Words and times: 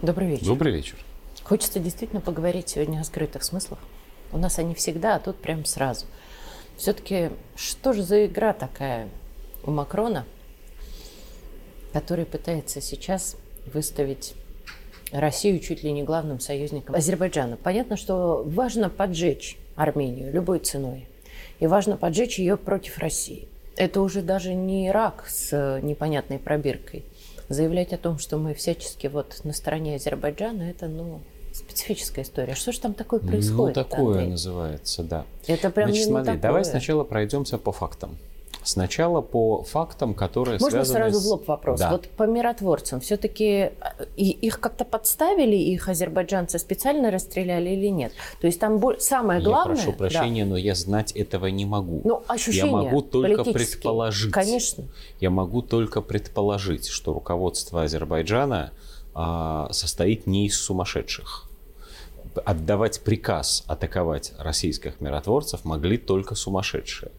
Добрый 0.00 0.28
вечер. 0.28 0.46
Добрый 0.46 0.72
вечер. 0.72 0.96
Хочется 1.42 1.80
действительно 1.80 2.20
поговорить 2.20 2.68
сегодня 2.68 3.00
о 3.00 3.04
скрытых 3.04 3.42
смыслах. 3.42 3.80
У 4.30 4.38
нас 4.38 4.60
они 4.60 4.72
всегда, 4.76 5.16
а 5.16 5.18
тут 5.18 5.38
прям 5.38 5.64
сразу. 5.64 6.06
Все-таки 6.76 7.30
что 7.56 7.92
же 7.92 8.04
за 8.04 8.26
игра 8.26 8.52
такая 8.52 9.08
у 9.64 9.72
Макрона, 9.72 10.24
который 11.92 12.26
пытается 12.26 12.80
сейчас 12.80 13.34
выставить 13.74 14.34
Россию 15.10 15.58
чуть 15.58 15.82
ли 15.82 15.90
не 15.90 16.04
главным 16.04 16.38
союзником 16.38 16.94
Азербайджана. 16.94 17.56
Понятно, 17.56 17.96
что 17.96 18.44
важно 18.46 18.90
поджечь 18.90 19.58
Армению 19.74 20.32
любой 20.32 20.60
ценой. 20.60 21.08
И 21.58 21.66
важно 21.66 21.96
поджечь 21.96 22.38
ее 22.38 22.56
против 22.56 22.98
России. 22.98 23.48
Это 23.74 24.00
уже 24.00 24.22
даже 24.22 24.54
не 24.54 24.86
Ирак 24.88 25.24
с 25.26 25.80
непонятной 25.82 26.38
пробиркой. 26.38 27.04
Заявлять 27.48 27.92
о 27.92 27.98
том, 27.98 28.18
что 28.18 28.36
мы 28.36 28.54
всячески 28.54 29.06
вот 29.06 29.40
на 29.44 29.52
стороне 29.52 29.96
Азербайджана, 29.96 30.64
это, 30.64 30.86
ну, 30.86 31.20
специфическая 31.52 32.24
история. 32.24 32.54
Что 32.54 32.72
же 32.72 32.80
там 32.80 32.94
такое 32.94 33.20
происходит? 33.20 33.76
Ну, 33.76 33.84
такое 33.84 34.12
Андрей? 34.16 34.30
называется, 34.32 35.02
да. 35.02 35.24
Это 35.46 35.70
прям 35.70 35.88
Значит, 35.88 36.06
не 36.06 36.12
ну 36.12 36.18
смотри, 36.18 36.34
такое. 36.34 36.42
давай 36.42 36.64
сначала 36.64 37.04
пройдемся 37.04 37.58
по 37.58 37.72
фактам. 37.72 38.18
Сначала 38.68 39.22
по 39.22 39.62
фактам, 39.62 40.12
которые 40.12 40.58
Можно 40.60 40.84
связаны 40.84 40.98
сразу 40.98 41.20
с... 41.20 41.24
в 41.24 41.28
лоб 41.28 41.48
вопрос? 41.48 41.80
Да. 41.80 41.90
Вот 41.90 42.06
по 42.06 42.24
миротворцам 42.24 43.00
все-таки 43.00 43.70
их 44.18 44.60
как-то 44.60 44.84
подставили, 44.84 45.56
их 45.56 45.88
азербайджанцы 45.88 46.58
специально 46.58 47.10
расстреляли 47.10 47.70
или 47.70 47.86
нет? 47.86 48.12
То 48.42 48.46
есть 48.46 48.60
там 48.60 48.78
самое 48.98 49.40
главное... 49.40 49.76
Я 49.76 49.82
прошу 49.84 49.92
Да. 49.92 49.96
прощения, 49.96 50.44
но 50.44 50.58
я 50.58 50.74
знать 50.74 51.12
этого 51.12 51.46
не 51.46 51.64
могу. 51.64 52.02
Ну, 52.04 52.22
ощущения 52.28 52.66
я 52.66 52.72
могу 52.72 53.00
только 53.00 53.42
предположить. 53.42 54.32
Конечно. 54.32 54.84
Я 55.18 55.30
могу 55.30 55.62
только 55.62 56.02
предположить, 56.02 56.88
что 56.88 57.14
руководство 57.14 57.84
Азербайджана 57.84 58.72
а, 59.14 59.72
состоит 59.72 60.26
не 60.26 60.44
из 60.46 60.60
сумасшедших. 60.60 61.48
Отдавать 62.44 63.00
приказ 63.00 63.64
атаковать 63.66 64.34
российских 64.38 65.00
миротворцев 65.00 65.64
могли 65.64 65.96
только 65.96 66.34
сумасшедшие. 66.34 67.12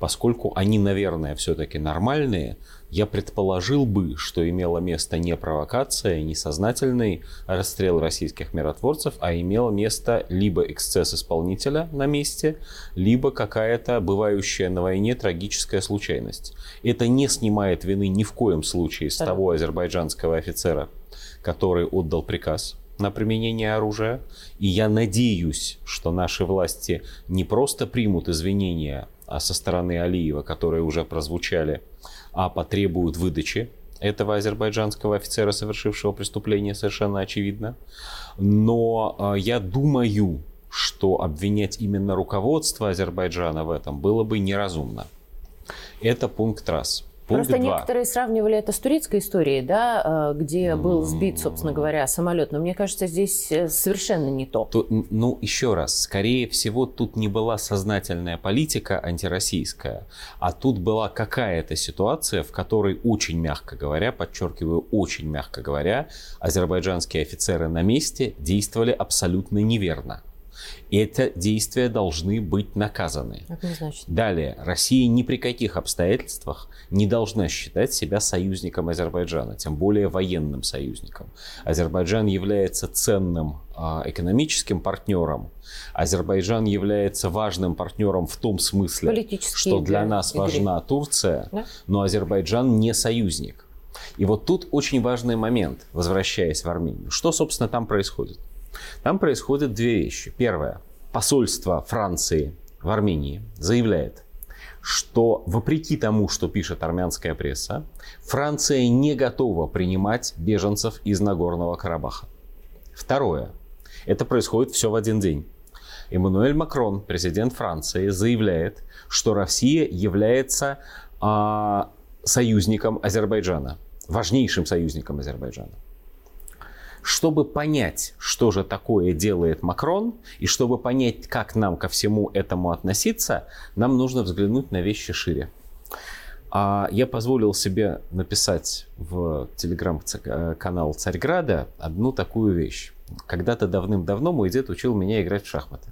Поскольку 0.00 0.52
они, 0.56 0.78
наверное, 0.78 1.34
все-таки 1.34 1.78
нормальные, 1.78 2.56
я 2.88 3.04
предположил 3.04 3.84
бы, 3.84 4.16
что 4.16 4.48
имела 4.48 4.78
место 4.78 5.18
не 5.18 5.36
провокация, 5.36 6.22
не 6.22 6.34
сознательный 6.34 7.22
расстрел 7.46 8.00
российских 8.00 8.54
миротворцев, 8.54 9.14
а 9.20 9.34
имело 9.34 9.70
место 9.70 10.24
либо 10.30 10.62
эксцесс 10.62 11.12
исполнителя 11.12 11.88
на 11.92 12.06
месте, 12.06 12.56
либо 12.94 13.30
какая-то 13.30 14.00
бывающая 14.00 14.70
на 14.70 14.80
войне 14.80 15.14
трагическая 15.14 15.82
случайность. 15.82 16.54
Это 16.82 17.06
не 17.06 17.28
снимает 17.28 17.84
вины 17.84 18.08
ни 18.08 18.22
в 18.22 18.32
коем 18.32 18.62
случае 18.62 19.10
с 19.10 19.18
Да. 19.18 19.26
того 19.26 19.50
азербайджанского 19.50 20.38
офицера, 20.38 20.88
который 21.42 21.84
отдал 21.84 22.22
приказ 22.22 22.76
на 22.98 23.10
применение 23.10 23.74
оружия. 23.74 24.20
И 24.58 24.66
я 24.66 24.88
надеюсь, 24.88 25.78
что 25.84 26.12
наши 26.12 26.44
власти 26.44 27.02
не 27.28 27.44
просто 27.44 27.86
примут 27.86 28.28
извинения 28.28 29.08
со 29.38 29.54
стороны 29.54 30.00
Алиева, 30.00 30.42
которые 30.42 30.82
уже 30.82 31.04
прозвучали, 31.04 31.82
а 32.32 32.48
потребуют 32.48 33.16
выдачи 33.16 33.70
этого 34.00 34.36
азербайджанского 34.36 35.16
офицера, 35.16 35.52
совершившего 35.52 36.12
преступление, 36.12 36.74
совершенно 36.74 37.20
очевидно. 37.20 37.76
Но 38.38 39.34
э, 39.36 39.38
я 39.38 39.60
думаю, 39.60 40.42
что 40.70 41.20
обвинять 41.20 41.80
именно 41.80 42.14
руководство 42.14 42.90
Азербайджана 42.90 43.64
в 43.64 43.70
этом 43.70 44.00
было 44.00 44.24
бы 44.24 44.38
неразумно. 44.38 45.06
Это 46.00 46.28
пункт 46.28 46.68
раз. 46.68 47.04
Пункт 47.30 47.46
Просто 47.46 47.62
два. 47.62 47.76
некоторые 47.76 48.04
сравнивали 48.06 48.56
это 48.56 48.72
с 48.72 48.78
турецкой 48.80 49.20
историей, 49.20 49.62
да, 49.62 50.32
э, 50.34 50.38
где 50.38 50.74
был 50.74 51.02
сбит, 51.02 51.38
собственно 51.38 51.72
говоря, 51.72 52.04
самолет. 52.08 52.50
Но 52.50 52.58
мне 52.58 52.74
кажется, 52.74 53.06
здесь 53.06 53.52
э, 53.52 53.68
совершенно 53.68 54.28
не 54.30 54.46
то. 54.46 54.64
То, 54.64 54.84
ну, 54.88 55.38
еще 55.40 55.74
раз, 55.74 56.00
скорее 56.00 56.48
всего, 56.48 56.86
тут 56.86 57.14
не 57.14 57.28
была 57.28 57.56
сознательная 57.56 58.36
политика 58.36 58.98
антироссийская, 59.00 60.08
а 60.40 60.50
тут 60.50 60.80
была 60.80 61.08
какая-то 61.08 61.76
ситуация, 61.76 62.42
в 62.42 62.50
которой 62.50 62.98
очень 63.04 63.38
мягко 63.38 63.76
говоря, 63.76 64.10
подчеркиваю, 64.10 64.88
очень 64.90 65.28
мягко 65.28 65.62
говоря, 65.62 66.08
азербайджанские 66.40 67.22
офицеры 67.22 67.68
на 67.68 67.82
месте 67.82 68.34
действовали 68.38 68.90
абсолютно 68.90 69.58
неверно. 69.58 70.22
Эти 70.90 71.32
действия 71.36 71.88
должны 71.88 72.40
быть 72.40 72.74
наказаны. 72.76 73.44
Однозначно. 73.48 74.14
Далее, 74.14 74.56
Россия 74.58 75.08
ни 75.08 75.22
при 75.22 75.36
каких 75.36 75.76
обстоятельствах 75.76 76.68
не 76.90 77.06
должна 77.06 77.48
считать 77.48 77.92
себя 77.94 78.20
союзником 78.20 78.88
Азербайджана, 78.88 79.56
тем 79.56 79.76
более 79.76 80.08
военным 80.08 80.62
союзником. 80.62 81.28
Азербайджан 81.64 82.26
является 82.26 82.88
ценным 82.88 83.60
а, 83.76 84.02
экономическим 84.04 84.80
партнером. 84.80 85.50
Азербайджан 85.94 86.64
является 86.64 87.30
важным 87.30 87.74
партнером 87.74 88.26
в 88.26 88.36
том 88.36 88.58
смысле, 88.58 89.26
что 89.40 89.78
для 89.80 90.00
для 90.00 90.06
нас 90.06 90.32
игры. 90.32 90.40
важна 90.42 90.80
Турция, 90.80 91.48
Да. 91.52 91.64
но 91.86 92.02
Азербайджан 92.02 92.78
не 92.80 92.92
союзник. 92.94 93.64
И 94.16 94.24
вот 94.24 94.44
тут 94.44 94.68
очень 94.70 95.00
важный 95.00 95.36
момент, 95.36 95.86
возвращаясь 95.92 96.64
в 96.64 96.68
Армению. 96.68 97.10
Что, 97.10 97.32
собственно, 97.32 97.68
там 97.68 97.86
происходит? 97.86 98.38
Там 99.02 99.18
происходят 99.18 99.74
две 99.74 99.96
вещи. 99.96 100.32
Первое. 100.36 100.80
Посольство 101.12 101.82
Франции 101.82 102.54
в 102.80 102.88
Армении 102.90 103.42
заявляет, 103.56 104.24
что 104.80 105.42
вопреки 105.46 105.96
тому, 105.96 106.28
что 106.28 106.48
пишет 106.48 106.82
армянская 106.82 107.34
пресса, 107.34 107.84
Франция 108.22 108.88
не 108.88 109.14
готова 109.14 109.66
принимать 109.66 110.34
беженцев 110.36 111.00
из 111.04 111.20
Нагорного 111.20 111.76
Карабаха. 111.76 112.28
Второе. 112.94 113.50
Это 114.06 114.24
происходит 114.24 114.72
все 114.72 114.90
в 114.90 114.94
один 114.94 115.20
день. 115.20 115.46
Эммануэль 116.10 116.54
Макрон, 116.54 117.00
президент 117.00 117.52
Франции, 117.52 118.08
заявляет, 118.08 118.82
что 119.08 119.34
Россия 119.34 119.86
является 119.86 120.78
а, 121.20 121.92
союзником 122.24 122.98
Азербайджана, 123.02 123.78
важнейшим 124.08 124.66
союзником 124.66 125.20
Азербайджана. 125.20 125.72
Чтобы 127.02 127.44
понять, 127.44 128.14
что 128.18 128.50
же 128.50 128.64
такое 128.64 129.12
делает 129.12 129.62
Макрон, 129.62 130.14
и 130.38 130.46
чтобы 130.46 130.78
понять, 130.78 131.26
как 131.26 131.54
нам 131.54 131.76
ко 131.76 131.88
всему 131.88 132.30
этому 132.34 132.70
относиться, 132.70 133.46
нам 133.76 133.96
нужно 133.96 134.22
взглянуть 134.22 134.70
на 134.70 134.80
вещи 134.80 135.12
шире. 135.12 135.50
А 136.50 136.88
я 136.90 137.06
позволил 137.06 137.54
себе 137.54 138.00
написать 138.10 138.86
в 138.96 139.48
телеграм-канал 139.56 140.94
Царьграда 140.94 141.68
одну 141.78 142.12
такую 142.12 142.54
вещь. 142.54 142.92
Когда-то 143.26 143.68
давным-давно 143.68 144.32
мой 144.32 144.50
дед 144.50 144.68
учил 144.68 144.94
меня 144.94 145.22
играть 145.22 145.44
в 145.44 145.48
шахматы. 145.48 145.90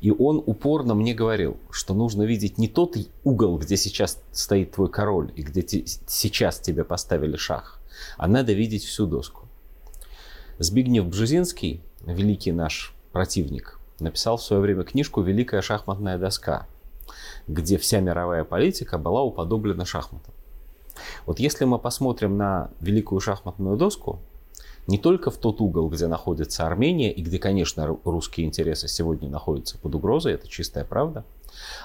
И 0.00 0.10
он 0.10 0.42
упорно 0.44 0.94
мне 0.94 1.14
говорил, 1.14 1.58
что 1.70 1.92
нужно 1.92 2.22
видеть 2.22 2.56
не 2.56 2.68
тот 2.68 2.96
угол, 3.22 3.58
где 3.58 3.76
сейчас 3.76 4.22
стоит 4.32 4.72
твой 4.72 4.88
король, 4.90 5.30
и 5.36 5.42
где 5.42 5.62
сейчас 5.62 6.58
тебе 6.58 6.84
поставили 6.84 7.36
шах, 7.36 7.78
а 8.16 8.26
надо 8.26 8.52
видеть 8.54 8.84
всю 8.84 9.06
доску. 9.06 9.39
Збигнев 10.62 11.06
Бжезинский, 11.06 11.80
великий 12.04 12.52
наш 12.52 12.92
противник, 13.12 13.80
написал 13.98 14.36
в 14.36 14.42
свое 14.42 14.60
время 14.60 14.82
книжку 14.82 15.22
«Великая 15.22 15.62
шахматная 15.62 16.18
доска», 16.18 16.66
где 17.48 17.78
вся 17.78 18.00
мировая 18.00 18.44
политика 18.44 18.98
была 18.98 19.22
уподоблена 19.22 19.86
шахматам. 19.86 20.34
Вот 21.24 21.38
если 21.38 21.64
мы 21.64 21.78
посмотрим 21.78 22.36
на 22.36 22.70
великую 22.78 23.20
шахматную 23.20 23.78
доску, 23.78 24.18
не 24.86 24.98
только 24.98 25.30
в 25.30 25.38
тот 25.38 25.62
угол, 25.62 25.88
где 25.88 26.08
находится 26.08 26.66
Армения, 26.66 27.10
и 27.10 27.22
где, 27.22 27.38
конечно, 27.38 27.80
ру- 27.86 28.00
русские 28.04 28.46
интересы 28.46 28.86
сегодня 28.86 29.30
находятся 29.30 29.78
под 29.78 29.94
угрозой, 29.94 30.34
это 30.34 30.46
чистая 30.46 30.84
правда, 30.84 31.24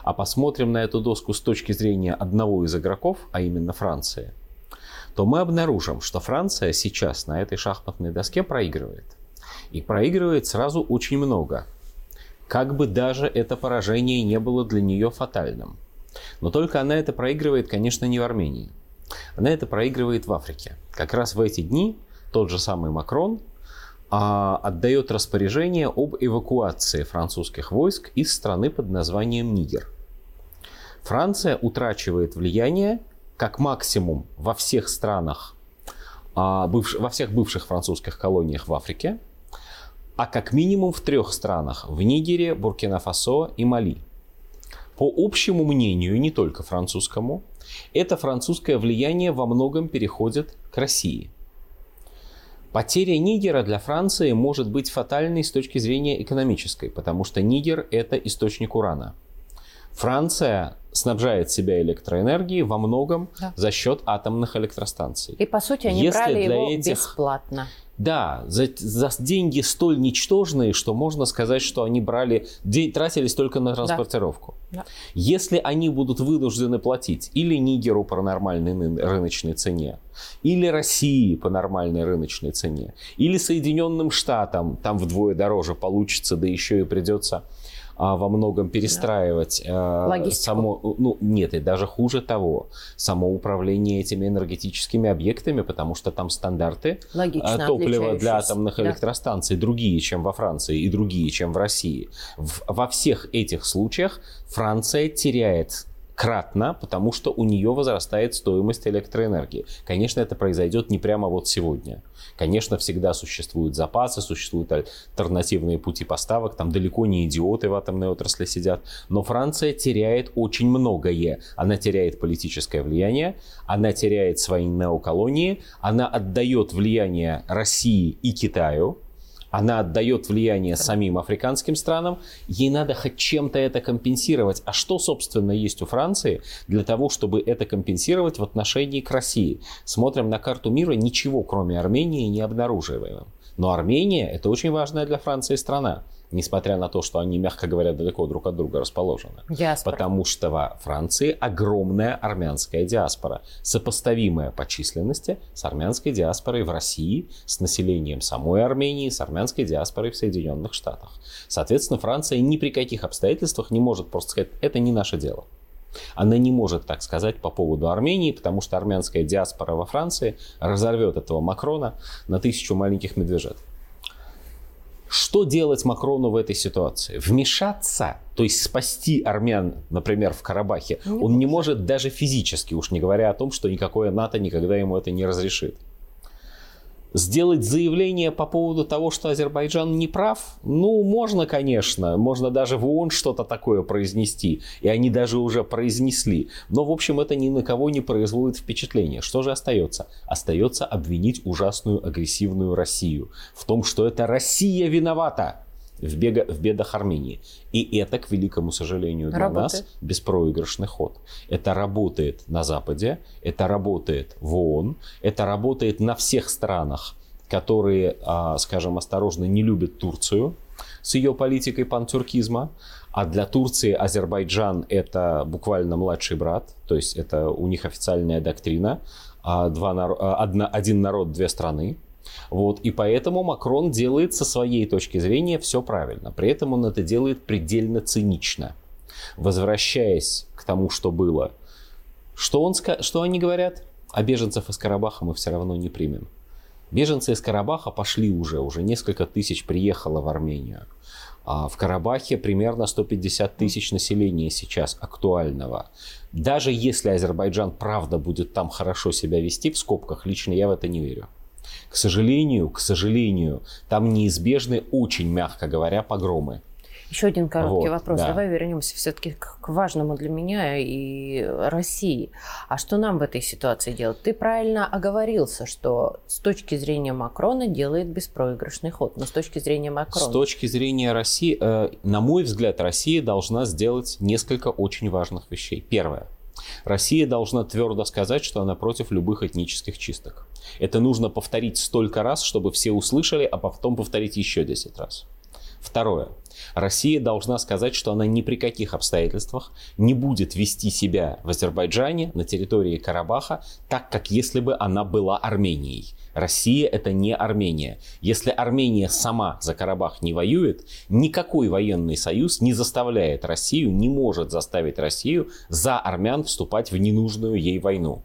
а 0.03 0.11
посмотрим 0.11 0.73
на 0.73 0.83
эту 0.83 0.99
доску 0.99 1.31
с 1.31 1.39
точки 1.39 1.71
зрения 1.71 2.13
одного 2.13 2.66
из 2.66 2.75
игроков, 2.75 3.19
а 3.31 3.39
именно 3.39 3.71
Франции, 3.71 4.33
то 5.16 5.26
мы 5.26 5.40
обнаружим, 5.40 6.02
что 6.02 6.20
Франция 6.20 6.73
сейчас 6.73 7.26
на 7.26 7.41
этой 7.41 7.58
шахматной 7.58 8.12
доске 8.12 8.44
проигрывает. 8.44 9.06
И 9.72 9.82
проигрывает 9.82 10.46
сразу 10.46 10.82
очень 10.82 11.17
много. 11.17 11.66
Как 12.47 12.76
бы 12.76 12.85
даже 12.85 13.26
это 13.26 13.56
поражение 13.56 14.23
не 14.23 14.40
было 14.40 14.66
для 14.66 14.82
нее 14.82 15.09
фатальным. 15.09 15.78
Но 16.41 16.52
только 16.52 16.82
она 16.82 16.96
это 16.96 17.14
проигрывает, 17.14 17.70
конечно, 17.70 18.06
не 18.06 18.20
в 18.20 18.23
Армении. 18.23 18.70
Она 19.35 19.50
это 19.50 19.66
проигрывает 19.67 20.28
в 20.28 20.34
Африке. 20.34 20.76
Как 20.91 21.14
раз 21.14 21.35
в 21.35 21.41
эти 21.41 21.62
дни 21.62 21.97
тот 22.32 22.50
же 22.50 22.59
самый 22.59 22.91
Макрон 22.91 23.40
а, 24.09 24.58
отдает 24.58 25.12
распоряжение 25.12 25.88
об 25.88 26.16
эвакуации 26.20 27.03
французских 27.03 27.72
войск 27.72 28.12
из 28.16 28.34
страны 28.34 28.70
под 28.70 28.90
названием 28.90 29.53
Нигер. 29.53 29.88
Франция 31.03 31.58
утрачивает 31.58 32.35
влияние 32.35 33.00
как 33.37 33.59
максимум 33.59 34.26
во 34.37 34.53
всех 34.53 34.90
странах, 34.90 35.55
а, 36.35 36.67
бывш- 36.67 36.99
во 36.99 37.09
всех 37.09 37.32
бывших 37.32 37.66
французских 37.66 38.17
колониях 38.17 38.67
в 38.67 38.73
Африке, 38.73 39.20
а 40.16 40.26
как 40.26 40.53
минимум 40.53 40.93
в 40.93 41.02
трех 41.02 41.34
странах– 41.34 41.85
в 41.90 42.02
Нигере, 42.02 42.55
Буркина-Фасо 42.55 43.52
и 43.58 43.66
Мали. 43.66 43.97
По 44.97 45.11
общему 45.17 45.66
мнению, 45.66 46.20
не 46.20 46.32
только 46.32 46.64
французскому, 46.64 47.43
это 47.93 48.16
французское 48.16 48.78
влияние 48.78 49.34
во 49.34 49.46
многом 49.46 49.90
переходит 49.90 50.55
к 50.72 50.78
России. 50.78 51.29
Потеря 52.72 53.17
Нигера 53.17 53.64
для 53.64 53.79
Франции 53.79 54.31
может 54.31 54.70
быть 54.70 54.90
фатальной 54.90 55.43
с 55.43 55.52
точки 55.52 55.79
зрения 55.79 56.22
экономической, 56.22 56.90
потому 56.90 57.23
что 57.26 57.41
Нигер– 57.41 57.88
это 57.91 58.16
источник 58.17 58.76
урана. 58.76 59.16
Франция 59.95 60.77
снабжает 60.91 61.51
себя 61.51 61.81
электроэнергией 61.81 62.61
во 62.61 62.77
многом 62.77 63.29
да. 63.39 63.53
за 63.55 63.71
счет 63.71 64.01
атомных 64.05 64.55
электростанций. 64.55 65.35
И 65.35 65.45
по 65.45 65.59
сути 65.59 65.87
они 65.87 66.01
Если 66.01 66.17
брали 66.17 66.43
его 66.43 66.71
этих... 66.71 66.93
бесплатно. 66.93 67.67
Да, 67.97 68.43
за, 68.47 68.67
за 68.75 69.09
деньги 69.19 69.61
столь 69.61 69.99
ничтожные, 69.99 70.73
что 70.73 70.93
можно 70.93 71.23
сказать, 71.23 71.61
что 71.61 71.83
они 71.83 72.01
брали, 72.01 72.45
тратились 72.93 73.33
только 73.35 73.61
на 73.61 73.73
транспортировку. 73.73 74.55
Да. 74.71 74.79
Да. 74.79 74.85
Если 75.13 75.61
они 75.63 75.87
будут 75.89 76.19
вынуждены 76.19 76.77
платить 76.77 77.31
или 77.33 77.55
Нигеру 77.55 78.03
по 78.03 78.21
нормальной 78.21 78.73
рыночной 79.01 79.53
цене, 79.53 79.99
или 80.43 80.67
России 80.67 81.35
по 81.35 81.49
нормальной 81.49 82.03
рыночной 82.03 82.51
цене, 82.51 82.93
или 83.15 83.37
Соединенным 83.37 84.11
Штатам, 84.11 84.77
там 84.83 84.97
вдвое 84.97 85.33
дороже 85.33 85.73
получится, 85.73 86.35
да 86.35 86.47
еще 86.47 86.81
и 86.81 86.83
придется 86.83 87.43
во 87.97 88.29
многом 88.29 88.69
перестраивать 88.69 89.63
да. 89.65 90.31
само, 90.31 90.95
ну 90.97 91.17
нет, 91.21 91.53
и 91.53 91.59
даже 91.59 91.87
хуже 91.87 92.21
того, 92.21 92.67
само 92.95 93.33
управление 93.33 94.01
этими 94.01 94.27
энергетическими 94.27 95.09
объектами, 95.09 95.61
потому 95.61 95.95
что 95.95 96.11
там 96.11 96.29
стандарты 96.29 96.99
Логично, 97.13 97.67
топлива 97.67 98.15
для 98.17 98.37
атомных 98.37 98.77
да. 98.77 98.83
электростанций 98.83 99.57
другие, 99.57 99.99
чем 99.99 100.23
во 100.23 100.33
Франции 100.33 100.79
и 100.79 100.89
другие, 100.89 101.29
чем 101.29 101.53
в 101.53 101.57
России. 101.57 102.09
В, 102.37 102.63
во 102.67 102.87
всех 102.87 103.27
этих 103.33 103.65
случаях 103.65 104.19
Франция 104.47 105.09
теряет 105.09 105.85
кратно, 106.16 106.73
потому 106.73 107.12
что 107.12 107.32
у 107.32 107.44
нее 107.44 107.73
возрастает 107.73 108.34
стоимость 108.34 108.88
электроэнергии. 108.88 109.66
Конечно, 109.85 110.22
это 110.22 110.35
произойдет 110.35 110.90
не 110.90 110.97
прямо 110.97 111.28
вот 111.28 111.47
сегодня. 111.47 112.02
Конечно, 112.38 112.78
всегда 112.78 113.14
существуют 113.14 113.76
запасы, 113.76 114.22
существуют 114.22 114.72
альтернативные 114.72 115.78
пути 115.78 116.06
поставок, 116.06 116.56
там 116.56 116.72
далеко 116.72 117.06
не 117.06 117.26
идиоты 117.26 117.70
в 117.70 117.76
атомной 117.76 118.08
отрасли 118.08 118.46
сидят, 118.46 118.82
но 119.09 119.23
Франция 119.23 119.73
теряет 119.73 120.32
очень 120.35 120.70
многое. 120.70 121.40
Она 121.56 121.78
теряет 121.78 122.20
политическое 122.20 122.82
влияние, 122.82 123.35
она 123.67 123.91
теряет 123.91 124.40
свои 124.40 124.66
неоколонии, 124.66 125.62
она 125.82 126.08
отдает 126.08 126.73
влияние 126.73 127.44
России 127.47 128.17
и 128.22 128.32
Китаю, 128.32 129.00
она 129.57 129.79
отдает 129.79 130.28
влияние 130.28 130.75
самим 130.75 131.17
африканским 131.17 131.75
странам, 131.75 132.19
ей 132.47 132.69
надо 132.69 132.93
хоть 132.93 133.16
чем-то 133.16 133.57
это 133.57 133.79
компенсировать. 133.79 134.61
А 134.66 134.73
что, 134.73 134.99
собственно, 134.99 135.52
есть 135.52 135.81
у 135.81 135.85
Франции 135.85 136.41
для 136.67 136.84
того, 136.84 137.09
чтобы 137.09 137.40
это 137.40 137.66
компенсировать 137.66 138.37
в 138.37 138.43
отношении 138.43 138.99
к 138.99 139.11
России? 139.11 139.61
Смотрим 139.85 140.29
на 140.29 140.40
карту 140.40 140.72
мира, 140.72 140.91
ничего 140.91 141.41
кроме 141.41 141.79
Армении 141.79 142.28
не 142.28 142.41
обнаруживаем. 142.41 143.28
Но 143.55 143.72
Армения– 143.72 144.29
это 144.34 144.49
очень 144.49 144.72
важная 144.72 145.05
для 145.05 145.17
Франции 145.17 145.55
страна 145.55 146.03
несмотря 146.31 146.77
на 146.77 146.89
то, 146.89 147.01
что 147.01 147.19
они, 147.19 147.37
мягко 147.37 147.67
говоря, 147.67 147.93
далеко 147.93 148.27
друг 148.27 148.47
от 148.47 148.55
друга 148.55 148.79
расположены. 148.79 149.43
Диаспора. 149.49 149.93
Потому 149.95 150.25
что 150.25 150.49
во 150.49 150.77
Франции 150.81 151.35
огромная 151.39 152.16
армянская 152.16 152.85
диаспора, 152.85 153.41
сопоставимая 153.61 154.51
по 154.51 154.66
численности 154.66 155.39
с 155.53 155.66
армянской 155.66 156.11
диаспорой 156.11 156.63
в 156.63 156.69
России, 156.69 157.29
с 157.45 157.59
населением 157.59 158.22
самой 158.22 158.63
Армении, 158.63 159.09
с 159.09 159.22
армянской 159.22 159.66
диаспорой 159.66 160.11
в 160.11 160.16
Соединенных 160.16 160.73
Штатах. 160.73 161.11
Соответственно, 161.47 161.99
Франция 161.99 162.39
ни 162.39 162.57
при 162.57 162.69
каких 162.69 163.03
обстоятельствах 163.03 163.71
не 163.71 163.79
может 163.79 164.09
просто 164.09 164.31
сказать, 164.31 164.49
это 164.61 164.79
не 164.79 164.91
наше 164.91 165.17
дело. 165.17 165.45
Она 166.16 166.37
не 166.37 166.51
может 166.51 166.85
так 166.85 167.01
сказать 167.01 167.37
по 167.37 167.49
поводу 167.49 167.89
Армении, 167.89 168.31
потому 168.31 168.61
что 168.61 168.78
армянская 168.78 169.23
диаспора 169.23 169.75
во 169.75 169.85
Франции 169.85 170.37
разорвет 170.59 171.17
этого 171.17 171.41
Макрона 171.41 171.95
на 172.28 172.39
тысячу 172.39 172.75
маленьких 172.75 173.17
медвежат. 173.17 173.57
Что 175.07 175.43
делать 175.43 175.85
Макрону 175.85 176.29
в 176.29 176.35
этой 176.35 176.55
ситуации? 176.55 177.17
Вмешаться, 177.17 178.17
то 178.35 178.43
есть 178.43 178.61
спасти 178.61 179.22
армян, 179.22 179.75
например, 179.90 180.34
в 180.34 180.41
Карабахе, 180.41 180.99
не 181.05 181.11
он 181.11 181.37
не 181.37 181.46
может 181.46 181.85
даже 181.85 182.09
физически, 182.09 182.73
уж 182.73 182.91
не 182.91 182.99
говоря 182.99 183.29
о 183.29 183.34
том, 183.34 183.52
что 183.52 183.69
никакое 183.69 184.11
НАТО 184.11 184.40
никогда 184.40 184.75
ему 184.75 184.97
это 184.97 185.11
не 185.11 185.25
разрешит 185.25 185.78
сделать 187.16 187.64
заявление 187.64 188.32
по 188.32 188.46
поводу 188.46 188.84
того, 188.84 189.09
что 189.09 189.29
Азербайджан 189.29 189.97
не 189.97 190.08
прав? 190.08 190.58
Ну, 190.64 191.03
можно, 191.03 191.46
конечно. 191.46 192.17
Можно 192.17 192.52
даже 192.52 192.78
в 192.78 192.85
ООН 192.85 193.09
что-то 193.09 193.44
такое 193.44 193.82
произнести. 193.82 194.62
И 194.82 194.90
они 194.90 195.09
даже 195.09 195.38
уже 195.38 195.64
произнесли. 195.64 196.50
Но, 196.70 196.84
в 196.84 196.91
общем, 196.91 197.20
это 197.20 197.35
ни 197.35 197.50
на 197.50 197.64
кого 197.64 197.90
не 197.90 198.02
производит 198.02 198.58
впечатления. 198.58 199.22
Что 199.22 199.41
же 199.41 199.52
остается? 199.52 200.08
Остается 200.28 200.85
обвинить 200.85 201.41
ужасную 201.46 202.06
агрессивную 202.06 202.76
Россию 202.76 203.32
в 203.53 203.64
том, 203.66 203.84
что 203.84 204.06
это 204.06 204.28
Россия 204.28 204.88
виновата 204.88 205.65
в, 206.05 206.16
бега, 206.16 206.46
в 206.47 206.59
бедах 206.59 206.96
Армении. 206.96 207.41
И 207.72 207.97
это, 207.97 208.19
к 208.19 208.31
великому 208.31 208.72
сожалению 208.72 209.29
для 209.29 209.40
работает. 209.40 209.73
нас, 209.73 209.85
беспроигрышный 210.02 210.87
ход. 210.87 211.17
Это 211.49 211.73
работает 211.73 212.43
на 212.47 212.63
Западе, 212.63 213.19
это 213.41 213.67
работает 213.67 214.37
в 214.40 214.55
ООН, 214.55 214.97
это 215.22 215.46
работает 215.46 215.99
на 215.99 216.16
всех 216.16 216.49
странах, 216.49 217.16
которые, 217.49 218.17
а, 218.23 218.57
скажем 218.57 218.97
осторожно, 218.97 219.46
не 219.46 219.63
любят 219.63 219.99
Турцию 219.99 220.55
с 221.02 221.16
ее 221.16 221.34
политикой 221.34 221.85
пантюркизма. 221.85 222.72
А 223.11 223.25
для 223.25 223.46
Турции 223.46 223.93
Азербайджан 223.93 224.85
это 224.90 225.43
буквально 225.46 225.96
младший 225.96 226.35
брат, 226.35 226.75
то 226.85 226.96
есть 226.96 227.16
это 227.16 227.49
у 227.49 227.67
них 227.67 227.85
официальная 227.85 228.41
доктрина. 228.41 228.99
А 229.41 229.69
два, 229.69 229.91
а, 229.91 230.35
одна, 230.35 230.67
один 230.67 231.02
народ, 231.02 231.31
две 231.31 231.47
страны. 231.47 231.97
Вот, 232.49 232.79
и 232.81 232.91
поэтому 232.91 233.43
Макрон 233.43 233.91
делает 233.91 234.33
со 234.33 234.45
своей 234.45 234.85
точки 234.85 235.17
зрения 235.17 235.59
все 235.59 235.81
правильно. 235.81 236.31
При 236.31 236.49
этом 236.49 236.73
он 236.73 236.85
это 236.85 237.01
делает 237.01 237.43
предельно 237.43 238.01
цинично. 238.01 238.75
Возвращаясь 239.37 240.47
к 240.55 240.63
тому, 240.63 240.89
что 240.89 241.11
было. 241.11 241.51
Что, 242.35 242.63
он, 242.63 242.73
что 242.73 243.22
они 243.22 243.39
говорят? 243.39 243.83
А 244.11 244.23
беженцев 244.23 244.69
из 244.69 244.77
Карабаха 244.77 245.25
мы 245.25 245.33
все 245.33 245.51
равно 245.51 245.75
не 245.75 245.89
примем. 245.89 246.27
Беженцы 246.91 247.33
из 247.33 247.41
Карабаха 247.41 247.91
пошли 247.91 248.31
уже, 248.31 248.59
уже 248.59 248.83
несколько 248.83 249.25
тысяч 249.25 249.66
приехало 249.66 250.21
в 250.21 250.28
Армению. 250.28 250.85
А 251.43 251.67
в 251.67 251.78
Карабахе 251.78 252.37
примерно 252.37 252.87
150 252.87 253.57
тысяч 253.57 253.91
населения 253.91 254.49
сейчас 254.49 254.97
актуального. 254.99 255.89
Даже 256.31 256.71
если 256.71 257.09
Азербайджан 257.09 257.71
правда 257.71 258.17
будет 258.17 258.53
там 258.53 258.69
хорошо 258.69 259.11
себя 259.11 259.39
вести, 259.39 259.71
в 259.71 259.77
скобках, 259.77 260.25
лично 260.25 260.53
я 260.53 260.67
в 260.67 260.71
это 260.71 260.88
не 260.88 261.01
верю. 261.01 261.27
К 261.89 261.96
сожалению, 261.96 262.70
к 262.70 262.79
сожалению, 262.79 263.63
там 263.89 264.13
неизбежны 264.13 264.84
очень, 264.91 265.27
мягко 265.27 265.67
говоря, 265.67 266.03
погромы. 266.03 266.62
Еще 267.10 267.27
один 267.27 267.50
короткий 267.50 267.88
вот, 267.88 268.00
вопрос. 268.00 268.20
Да. 268.20 268.27
Давай 268.27 268.48
вернемся 268.48 268.96
все-таки 268.96 269.32
к 269.32 269.70
важному 269.70 270.15
для 270.15 270.29
меня 270.29 270.77
и 270.77 271.44
России. 271.44 272.32
А 272.67 272.77
что 272.77 272.98
нам 272.98 273.20
в 273.20 273.22
этой 273.22 273.41
ситуации 273.41 273.94
делать? 273.94 274.22
Ты 274.22 274.34
правильно 274.34 274.88
оговорился, 274.88 275.65
что 275.65 276.20
с 276.27 276.39
точки 276.39 276.75
зрения 276.75 277.13
Макрона 277.13 277.67
делает 277.67 278.08
беспроигрышный 278.08 278.89
ход. 278.89 279.17
Но 279.17 279.25
с 279.25 279.32
точки 279.32 279.60
зрения 279.60 279.91
Макрона... 279.91 280.27
С 280.27 280.32
точки 280.32 280.65
зрения 280.65 281.13
России, 281.13 281.58
э, 281.60 281.89
на 282.03 282.22
мой 282.22 282.44
взгляд, 282.44 282.82
Россия 282.82 283.22
должна 283.22 283.65
сделать 283.65 284.17
несколько 284.20 284.70
очень 284.70 285.10
важных 285.10 285.50
вещей. 285.51 285.82
Первое. 285.82 286.27
Россия 286.83 287.27
должна 287.27 287.63
твердо 287.63 288.05
сказать, 288.05 288.43
что 288.43 288.62
она 288.62 288.75
против 288.75 289.12
любых 289.12 289.43
этнических 289.43 289.97
чисток. 289.97 290.47
Это 290.79 291.00
нужно 291.00 291.29
повторить 291.29 291.77
столько 291.77 292.24
раз, 292.24 292.43
чтобы 292.43 292.71
все 292.71 292.91
услышали, 292.91 293.43
а 293.43 293.57
потом 293.57 293.95
повторить 293.95 294.38
еще 294.38 294.63
10 294.63 294.97
раз. 294.97 295.25
Второе. 295.85 296.29
Россия 296.73 297.19
должна 297.19 297.59
сказать, 297.59 297.93
что 297.93 298.11
она 298.11 298.25
ни 298.25 298.41
при 298.41 298.55
каких 298.55 298.93
обстоятельствах 298.95 299.71
не 299.97 300.13
будет 300.13 300.55
вести 300.55 300.89
себя 300.89 301.39
в 301.43 301.49
Азербайджане, 301.49 302.31
на 302.33 302.43
территории 302.43 302.97
Карабаха, 302.97 303.63
так, 303.87 304.09
как 304.09 304.31
если 304.31 304.61
бы 304.61 304.75
она 304.79 305.03
была 305.03 305.37
Арменией. 305.37 306.15
Россия 306.33 306.87
это 306.87 307.13
не 307.13 307.35
Армения. 307.35 307.99
Если 308.19 308.49
Армения 308.49 309.09
сама 309.09 309.59
за 309.61 309.75
Карабах 309.75 310.23
не 310.23 310.33
воюет, 310.33 310.87
никакой 311.07 311.69
военный 311.69 312.17
союз 312.17 312.61
не 312.61 312.73
заставляет 312.73 313.45
Россию, 313.45 313.91
не 313.91 314.09
может 314.09 314.49
заставить 314.49 314.97
Россию 314.97 315.49
за 315.69 315.99
армян 315.99 316.43
вступать 316.43 316.91
в 316.91 316.97
ненужную 316.97 317.61
ей 317.61 317.77
войну. 317.77 318.23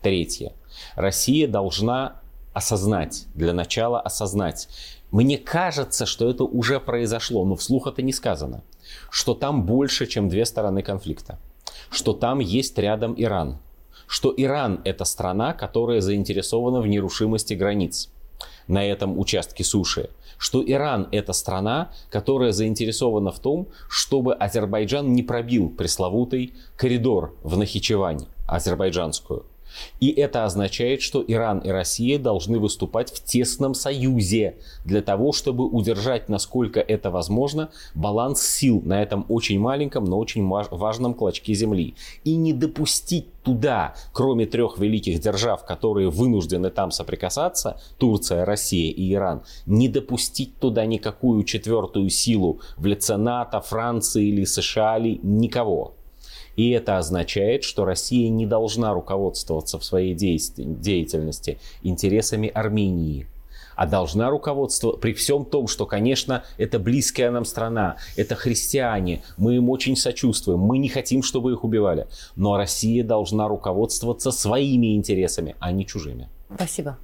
Третье. 0.00 0.52
Россия 0.96 1.46
должна 1.46 2.20
осознать, 2.54 3.26
для 3.34 3.52
начала 3.52 4.00
осознать. 4.00 4.68
Мне 5.14 5.38
кажется, 5.38 6.06
что 6.06 6.28
это 6.28 6.42
уже 6.42 6.80
произошло, 6.80 7.44
но 7.44 7.54
вслух 7.54 7.86
это 7.86 8.02
не 8.02 8.12
сказано. 8.12 8.64
Что 9.10 9.34
там 9.34 9.64
больше, 9.64 10.06
чем 10.06 10.28
две 10.28 10.44
стороны 10.44 10.82
конфликта. 10.82 11.38
Что 11.88 12.14
там 12.14 12.40
есть 12.40 12.76
рядом 12.78 13.14
Иран 13.16 13.58
что 14.06 14.34
Иран– 14.36 14.80
это 14.84 15.04
страна, 15.04 15.52
которая 15.52 16.00
заинтересована 16.00 16.80
в 16.80 16.86
нерушимости 16.86 17.54
границ 17.54 18.10
на 18.66 18.84
этом 18.84 19.18
участке 19.18 19.64
суши, 19.64 20.10
что 20.38 20.62
Иран– 20.62 21.08
это 21.12 21.32
страна, 21.32 21.92
которая 22.10 22.52
заинтересована 22.52 23.30
в 23.30 23.38
том, 23.38 23.68
чтобы 23.88 24.34
Азербайджан 24.34 25.12
не 25.12 25.22
пробил 25.22 25.70
пресловутый 25.70 26.54
коридор 26.76 27.34
в 27.42 27.56
Нахичевань 27.56 28.26
азербайджанскую, 28.46 29.46
И 30.00 30.10
это 30.10 30.44
означает, 30.44 31.02
что 31.02 31.24
Иран 31.26 31.58
и 31.58 31.70
Россия 31.70 32.18
должны 32.18 32.58
выступать 32.58 33.10
в 33.10 33.24
тесном 33.24 33.74
союзе 33.74 34.56
для 34.84 35.02
того, 35.02 35.32
чтобы 35.32 35.66
удержать, 35.66 36.28
насколько 36.28 36.80
это 36.80 37.10
возможно, 37.10 37.70
баланс 37.94 38.42
сил 38.42 38.82
на 38.84 39.02
этом 39.02 39.24
очень 39.28 39.58
маленьком, 39.58 40.04
но 40.04 40.18
очень 40.18 40.46
важном 40.46 41.14
клочке 41.14 41.54
земли. 41.54 41.94
И 42.24 42.36
не 42.36 42.52
допустить 42.52 43.26
туда, 43.42 43.94
кроме 44.12 44.46
трех 44.46 44.78
великих 44.78 45.20
держав, 45.20 45.64
которые 45.64 46.10
вынуждены 46.10 46.70
там 46.70 46.90
соприкасаться, 46.90 47.80
Турция, 47.98 48.44
Россия 48.44 48.92
и 48.92 49.12
Иран, 49.12 49.42
не 49.66 49.88
допустить 49.88 50.58
туда 50.58 50.86
никакую 50.86 51.44
четвертую 51.44 52.10
силу 52.10 52.60
в 52.76 52.86
лице 52.86 53.16
НАТО, 53.16 53.60
Франции 53.60 54.28
или 54.28 54.44
США, 54.44 54.98
или 54.98 55.20
никого. 55.22 55.94
И 56.56 56.70
это 56.70 56.98
означает, 56.98 57.64
что 57.64 57.84
Россия 57.84 58.28
не 58.28 58.46
должна 58.46 58.92
руководствоваться 58.92 59.78
в 59.78 59.84
своей 59.84 60.14
деятельности 60.14 61.58
интересами 61.82 62.48
Армении, 62.48 63.26
а 63.76 63.86
должна 63.86 64.30
руководствоваться 64.30 65.00
при 65.00 65.12
всем 65.12 65.44
том, 65.44 65.66
что, 65.66 65.84
конечно, 65.86 66.44
это 66.58 66.78
близкая 66.78 67.30
нам 67.30 67.44
страна, 67.44 67.96
это 68.16 68.34
христиане, 68.36 69.22
мы 69.36 69.56
им 69.56 69.68
очень 69.68 69.96
сочувствуем, 69.96 70.60
мы 70.60 70.78
не 70.78 70.88
хотим, 70.88 71.22
чтобы 71.22 71.52
их 71.52 71.64
убивали. 71.64 72.06
Но 72.36 72.56
Россия 72.56 73.02
должна 73.02 73.48
руководствоваться 73.48 74.30
своими 74.30 74.94
интересами, 74.94 75.56
а 75.58 75.72
не 75.72 75.86
чужими. 75.86 76.28
Спасибо. 76.54 76.98